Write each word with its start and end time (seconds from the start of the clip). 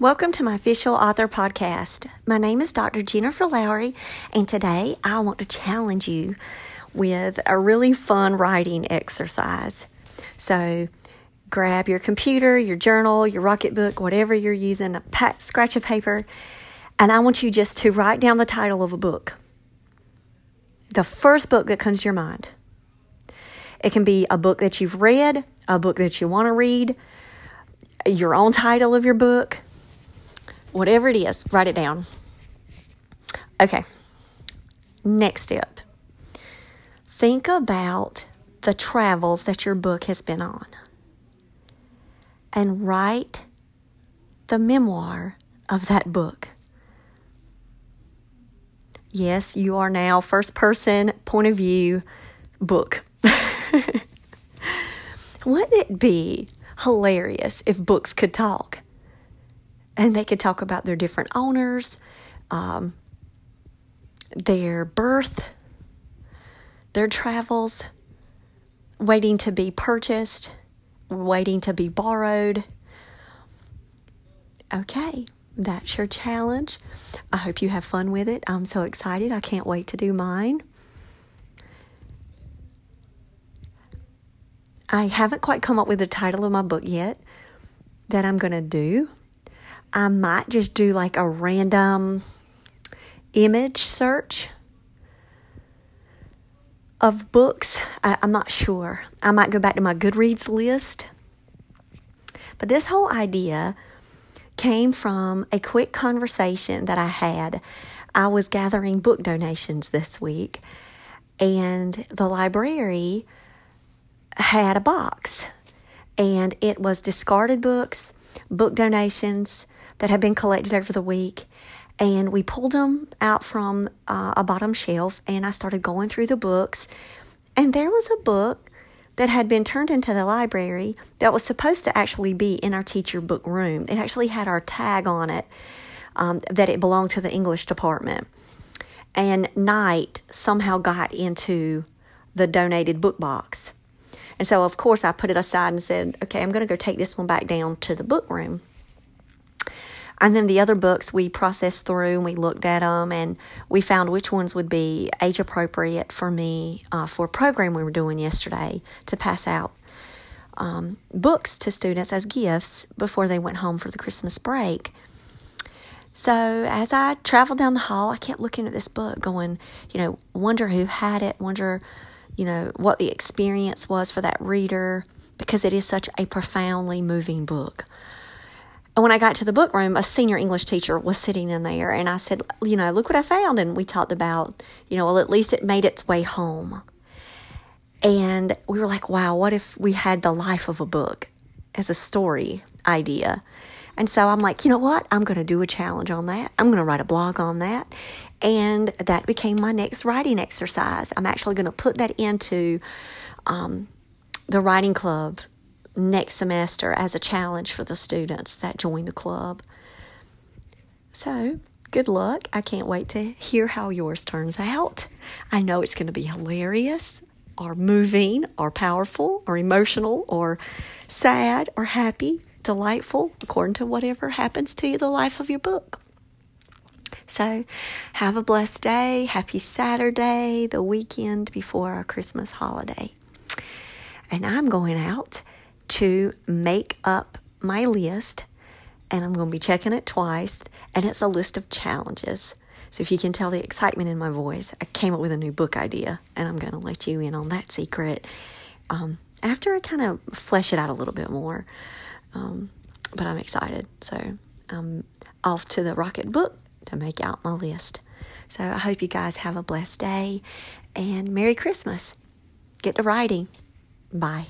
Welcome 0.00 0.32
to 0.32 0.42
my 0.42 0.54
official 0.54 0.94
author 0.94 1.28
podcast. 1.28 2.06
My 2.24 2.38
name 2.38 2.62
is 2.62 2.72
Dr. 2.72 3.02
Jennifer 3.02 3.44
Lowry, 3.44 3.94
and 4.32 4.48
today 4.48 4.96
I 5.04 5.20
want 5.20 5.38
to 5.40 5.44
challenge 5.44 6.08
you 6.08 6.36
with 6.94 7.38
a 7.44 7.58
really 7.58 7.92
fun 7.92 8.38
writing 8.38 8.90
exercise. 8.90 9.90
So, 10.38 10.88
grab 11.50 11.86
your 11.86 11.98
computer, 11.98 12.58
your 12.58 12.76
journal, 12.76 13.26
your 13.26 13.42
Rocketbook, 13.42 14.00
whatever 14.00 14.32
you're 14.32 14.54
using, 14.54 14.96
a 14.96 15.02
pat, 15.02 15.42
scratch 15.42 15.76
of 15.76 15.84
paper, 15.84 16.24
and 16.98 17.12
I 17.12 17.18
want 17.18 17.42
you 17.42 17.50
just 17.50 17.76
to 17.80 17.92
write 17.92 18.20
down 18.20 18.38
the 18.38 18.46
title 18.46 18.82
of 18.82 18.94
a 18.94 18.96
book. 18.96 19.36
The 20.94 21.04
first 21.04 21.50
book 21.50 21.66
that 21.66 21.78
comes 21.78 22.00
to 22.00 22.04
your 22.06 22.14
mind. 22.14 22.48
It 23.84 23.92
can 23.92 24.04
be 24.04 24.26
a 24.30 24.38
book 24.38 24.60
that 24.60 24.80
you've 24.80 25.02
read, 25.02 25.44
a 25.68 25.78
book 25.78 25.96
that 25.96 26.22
you 26.22 26.28
want 26.28 26.46
to 26.46 26.52
read, 26.52 26.96
your 28.06 28.34
own 28.34 28.52
title 28.52 28.94
of 28.94 29.04
your 29.04 29.12
book, 29.12 29.60
whatever 30.72 31.08
it 31.08 31.16
is, 31.16 31.44
write 31.52 31.68
it 31.68 31.74
down. 31.74 32.04
Okay, 33.60 33.84
next 35.04 35.42
step. 35.42 35.80
Think 37.06 37.48
about 37.48 38.28
the 38.62 38.74
travels 38.74 39.44
that 39.44 39.64
your 39.64 39.74
book 39.74 40.04
has 40.04 40.22
been 40.22 40.40
on 40.42 40.66
and 42.52 42.82
write 42.82 43.44
the 44.48 44.58
memoir 44.58 45.36
of 45.68 45.86
that 45.86 46.12
book. 46.12 46.48
Yes, 49.12 49.56
you 49.56 49.76
are 49.76 49.90
now 49.90 50.20
first 50.20 50.54
person 50.54 51.12
point 51.24 51.48
of 51.48 51.56
view 51.56 52.00
book. 52.60 53.02
Wouldn't 55.44 55.72
it 55.72 55.98
be 55.98 56.48
hilarious 56.82 57.62
if 57.66 57.78
books 57.78 58.12
could 58.12 58.32
talk? 58.32 58.80
And 59.96 60.14
they 60.14 60.24
could 60.24 60.40
talk 60.40 60.62
about 60.62 60.84
their 60.84 60.96
different 60.96 61.30
owners, 61.34 61.98
um, 62.50 62.94
their 64.34 64.84
birth, 64.84 65.54
their 66.92 67.08
travels, 67.08 67.84
waiting 68.98 69.38
to 69.38 69.52
be 69.52 69.70
purchased, 69.70 70.54
waiting 71.08 71.60
to 71.62 71.74
be 71.74 71.88
borrowed. 71.88 72.64
Okay, 74.72 75.26
that's 75.56 75.98
your 75.98 76.06
challenge. 76.06 76.78
I 77.32 77.38
hope 77.38 77.60
you 77.60 77.68
have 77.68 77.84
fun 77.84 78.12
with 78.12 78.28
it. 78.28 78.44
I'm 78.46 78.66
so 78.66 78.82
excited. 78.82 79.32
I 79.32 79.40
can't 79.40 79.66
wait 79.66 79.88
to 79.88 79.96
do 79.96 80.12
mine. 80.12 80.62
I 84.88 85.06
haven't 85.06 85.42
quite 85.42 85.62
come 85.62 85.78
up 85.78 85.86
with 85.86 86.00
the 86.00 86.06
title 86.06 86.44
of 86.44 86.52
my 86.52 86.62
book 86.62 86.82
yet 86.84 87.18
that 88.08 88.24
I'm 88.24 88.38
going 88.38 88.52
to 88.52 88.60
do. 88.60 89.08
I 89.92 90.08
might 90.08 90.48
just 90.48 90.74
do 90.74 90.92
like 90.92 91.16
a 91.16 91.28
random 91.28 92.22
image 93.32 93.78
search 93.78 94.48
of 97.00 97.32
books. 97.32 97.84
I, 98.04 98.16
am 98.22 98.30
not 98.30 98.50
sure. 98.50 99.02
I 99.22 99.32
might 99.32 99.50
go 99.50 99.58
back 99.58 99.74
to 99.74 99.80
my 99.80 99.94
Goodreads 99.94 100.48
list. 100.48 101.08
But 102.58 102.68
this 102.68 102.86
whole 102.86 103.10
idea 103.12 103.74
came 104.56 104.92
from 104.92 105.46
a 105.50 105.58
quick 105.58 105.92
conversation 105.92 106.84
that 106.84 106.98
I 106.98 107.06
had. 107.06 107.60
I 108.14 108.28
was 108.28 108.48
gathering 108.48 109.00
book 109.00 109.22
donations 109.22 109.90
this 109.90 110.20
week, 110.20 110.60
and 111.38 111.94
the 112.10 112.28
library 112.28 113.24
had 114.36 114.76
a 114.76 114.80
box, 114.80 115.46
and 116.18 116.54
it 116.60 116.78
was 116.78 117.00
discarded 117.00 117.60
books, 117.60 118.12
book 118.50 118.74
donations 118.74 119.66
that 120.00 120.10
had 120.10 120.20
been 120.20 120.34
collected 120.34 120.74
over 120.74 120.92
the 120.92 121.00
week. 121.00 121.44
And 121.98 122.32
we 122.32 122.42
pulled 122.42 122.72
them 122.72 123.08
out 123.20 123.44
from 123.44 123.88
uh, 124.08 124.32
a 124.36 124.42
bottom 124.42 124.72
shelf, 124.72 125.20
and 125.26 125.46
I 125.46 125.50
started 125.50 125.82
going 125.82 126.08
through 126.08 126.26
the 126.26 126.36
books. 126.36 126.88
And 127.56 127.72
there 127.72 127.90
was 127.90 128.10
a 128.10 128.22
book 128.22 128.70
that 129.16 129.28
had 129.28 129.48
been 129.48 129.64
turned 129.64 129.90
into 129.90 130.14
the 130.14 130.24
library 130.24 130.94
that 131.18 131.32
was 131.32 131.44
supposed 131.44 131.84
to 131.84 131.96
actually 131.96 132.32
be 132.32 132.54
in 132.54 132.74
our 132.74 132.82
teacher 132.82 133.20
book 133.20 133.46
room. 133.46 133.84
It 133.88 133.98
actually 133.98 134.28
had 134.28 134.48
our 134.48 134.60
tag 134.60 135.06
on 135.06 135.28
it 135.28 135.46
um, 136.16 136.40
that 136.50 136.70
it 136.70 136.80
belonged 136.80 137.10
to 137.10 137.20
the 137.20 137.30
English 137.30 137.66
department. 137.66 138.26
And 139.14 139.54
Night 139.54 140.22
somehow 140.30 140.78
got 140.78 141.12
into 141.12 141.84
the 142.34 142.46
donated 142.46 143.00
book 143.00 143.18
box. 143.18 143.74
And 144.38 144.48
so, 144.48 144.62
of 144.62 144.78
course, 144.78 145.04
I 145.04 145.12
put 145.12 145.30
it 145.30 145.36
aside 145.36 145.74
and 145.74 145.82
said, 145.82 146.16
okay, 146.22 146.42
I'm 146.42 146.50
going 146.50 146.66
to 146.66 146.72
go 146.72 146.76
take 146.76 146.96
this 146.96 147.18
one 147.18 147.26
back 147.26 147.46
down 147.46 147.76
to 147.76 147.94
the 147.94 148.04
book 148.04 148.30
room. 148.30 148.62
And 150.20 150.36
then 150.36 150.46
the 150.46 150.60
other 150.60 150.74
books 150.74 151.12
we 151.12 151.28
processed 151.28 151.86
through 151.86 152.16
and 152.16 152.24
we 152.24 152.34
looked 152.34 152.64
at 152.64 152.80
them 152.80 153.10
and 153.10 153.38
we 153.68 153.80
found 153.80 154.10
which 154.10 154.30
ones 154.30 154.54
would 154.54 154.68
be 154.68 155.10
age 155.22 155.40
appropriate 155.40 156.12
for 156.12 156.30
me 156.30 156.84
uh, 156.92 157.06
for 157.06 157.24
a 157.24 157.28
program 157.28 157.72
we 157.72 157.82
were 157.82 157.90
doing 157.90 158.18
yesterday 158.18 158.82
to 159.06 159.16
pass 159.16 159.46
out 159.46 159.72
um, 160.58 160.98
books 161.14 161.56
to 161.58 161.70
students 161.70 162.12
as 162.12 162.26
gifts 162.26 162.86
before 162.98 163.28
they 163.28 163.38
went 163.38 163.58
home 163.58 163.78
for 163.78 163.90
the 163.90 163.98
Christmas 163.98 164.36
break. 164.38 164.92
So 166.12 166.66
as 166.68 166.92
I 166.92 167.14
traveled 167.22 167.58
down 167.58 167.72
the 167.72 167.80
hall, 167.80 168.10
I 168.10 168.18
kept 168.18 168.40
looking 168.40 168.66
at 168.66 168.74
this 168.74 168.88
book, 168.88 169.20
going, 169.20 169.58
you 169.90 169.98
know, 169.98 170.18
wonder 170.34 170.68
who 170.68 170.84
had 170.84 171.22
it, 171.22 171.40
wonder 171.40 171.80
you 172.36 172.44
know, 172.44 172.72
what 172.76 172.98
the 172.98 173.10
experience 173.10 173.86
was 173.86 174.10
for 174.10 174.22
that 174.22 174.40
reader 174.40 175.04
because 175.36 175.62
it 175.62 175.74
is 175.74 175.84
such 175.84 176.08
a 176.18 176.24
profoundly 176.24 177.02
moving 177.02 177.44
book. 177.44 177.84
And 179.00 179.02
when 179.02 179.12
I 179.12 179.18
got 179.18 179.34
to 179.36 179.46
the 179.46 179.52
book 179.54 179.72
room, 179.72 179.96
a 179.96 180.02
senior 180.02 180.36
English 180.36 180.66
teacher 180.66 180.98
was 180.98 181.16
sitting 181.16 181.48
in 181.48 181.62
there, 181.62 181.90
and 181.90 182.06
I 182.06 182.18
said, 182.18 182.42
You 182.62 182.76
know, 182.76 182.90
look 182.90 183.08
what 183.08 183.16
I 183.16 183.22
found. 183.22 183.58
And 183.58 183.74
we 183.74 183.82
talked 183.82 184.12
about, 184.12 184.62
you 184.88 184.98
know, 184.98 185.06
well, 185.06 185.16
at 185.16 185.30
least 185.30 185.54
it 185.54 185.64
made 185.64 185.86
its 185.86 186.06
way 186.06 186.20
home. 186.20 186.82
And 188.02 188.58
we 188.68 188.78
were 188.78 188.86
like, 188.86 189.08
Wow, 189.08 189.36
what 189.36 189.54
if 189.54 189.74
we 189.78 189.92
had 189.92 190.20
the 190.20 190.34
life 190.34 190.68
of 190.68 190.82
a 190.82 190.84
book 190.84 191.28
as 191.74 191.88
a 191.88 191.94
story 191.94 192.62
idea? 192.86 193.40
And 193.96 194.06
so 194.06 194.28
I'm 194.28 194.40
like, 194.40 194.66
you 194.66 194.70
know 194.70 194.76
what? 194.76 195.06
I'm 195.10 195.24
going 195.24 195.38
to 195.38 195.44
do 195.44 195.62
a 195.62 195.66
challenge 195.66 196.10
on 196.10 196.26
that. 196.26 196.52
I'm 196.58 196.66
going 196.66 196.76
to 196.76 196.84
write 196.84 197.00
a 197.00 197.04
blog 197.04 197.40
on 197.40 197.58
that. 197.60 197.86
And 198.42 198.88
that 198.98 199.24
became 199.24 199.58
my 199.58 199.72
next 199.72 200.04
writing 200.04 200.38
exercise. 200.38 201.10
I'm 201.16 201.24
actually 201.24 201.54
going 201.54 201.64
to 201.64 201.72
put 201.72 201.96
that 201.96 202.10
into 202.20 202.76
um, 203.46 203.88
the 204.46 204.60
writing 204.60 204.92
club 204.92 205.40
next 205.96 206.34
semester 206.34 206.92
as 206.92 207.14
a 207.14 207.18
challenge 207.18 207.72
for 207.72 207.84
the 207.84 207.96
students 207.96 208.54
that 208.56 208.76
join 208.76 209.04
the 209.04 209.12
club. 209.12 209.62
So, 211.12 211.60
good 211.90 212.08
luck. 212.08 212.48
I 212.52 212.60
can't 212.60 212.86
wait 212.86 213.08
to 213.10 213.32
hear 213.32 213.68
how 213.68 213.90
yours 213.90 214.24
turns 214.24 214.58
out. 214.58 215.06
I 215.50 215.60
know 215.60 215.82
it's 215.82 215.94
going 215.94 216.06
to 216.06 216.12
be 216.12 216.22
hilarious 216.22 217.22
or 217.58 217.74
moving 217.74 218.46
or 218.56 218.70
powerful 218.70 219.42
or 219.46 219.58
emotional 219.58 220.24
or 220.28 220.58
sad 221.08 221.68
or 221.76 221.84
happy, 221.84 222.40
delightful, 222.62 223.32
according 223.42 223.74
to 223.74 223.86
whatever 223.86 224.30
happens 224.30 224.74
to 224.76 224.88
you, 224.88 224.98
the 224.98 225.10
life 225.10 225.40
of 225.40 225.50
your 225.50 225.58
book. 225.58 226.00
So, 227.26 227.64
have 228.14 228.36
a 228.36 228.42
blessed 228.42 228.82
day. 228.82 229.26
Happy 229.26 229.58
Saturday, 229.58 230.66
the 230.66 230.82
weekend 230.82 231.52
before 231.52 231.92
our 231.92 232.02
Christmas 232.02 232.52
holiday. 232.52 233.12
And 234.30 234.46
I'm 234.46 234.68
going 234.68 234.96
out 234.96 235.42
to 235.90 236.30
make 236.46 236.98
up 237.04 237.38
my 237.60 237.84
list, 237.84 238.44
and 239.10 239.24
I'm 239.24 239.32
going 239.32 239.48
to 239.48 239.52
be 239.52 239.58
checking 239.58 239.92
it 239.92 240.06
twice, 240.06 240.62
and 240.94 241.04
it's 241.04 241.20
a 241.20 241.28
list 241.28 241.56
of 241.56 241.68
challenges. 241.68 242.54
So, 242.90 243.02
if 243.02 243.12
you 243.12 243.18
can 243.18 243.32
tell 243.32 243.50
the 243.50 243.62
excitement 243.62 244.08
in 244.08 244.18
my 244.18 244.30
voice, 244.30 244.74
I 244.80 244.84
came 244.86 245.14
up 245.14 245.20
with 245.20 245.32
a 245.32 245.36
new 245.36 245.52
book 245.52 245.76
idea, 245.76 246.20
and 246.34 246.48
I'm 246.48 246.58
going 246.58 246.72
to 246.72 246.78
let 246.78 247.06
you 247.06 247.20
in 247.20 247.34
on 247.34 247.48
that 247.50 247.70
secret 247.70 248.26
um, 248.88 249.18
after 249.42 249.74
I 249.74 249.80
kind 249.80 250.02
of 250.02 250.20
flesh 250.32 250.72
it 250.72 250.78
out 250.78 250.90
a 250.90 250.94
little 250.94 251.14
bit 251.14 251.30
more. 251.30 251.66
Um, 252.34 252.70
but 253.14 253.26
I'm 253.26 253.38
excited. 253.38 253.86
So, 254.00 254.38
I'm 254.68 255.04
off 255.44 255.66
to 255.66 255.82
the 255.82 255.94
Rocketbook 255.94 256.56
to 256.86 256.96
make 256.96 257.20
out 257.20 257.44
my 257.44 257.52
list. 257.52 258.00
So 258.48 258.64
I 258.64 258.78
hope 258.78 259.00
you 259.02 259.08
guys 259.08 259.38
have 259.38 259.56
a 259.56 259.62
blessed 259.62 260.00
day 260.00 260.42
and 260.94 261.30
Merry 261.30 261.54
Christmas. 261.54 262.16
Get 262.82 262.96
to 262.96 263.02
writing. 263.02 263.48
Bye. 264.12 264.46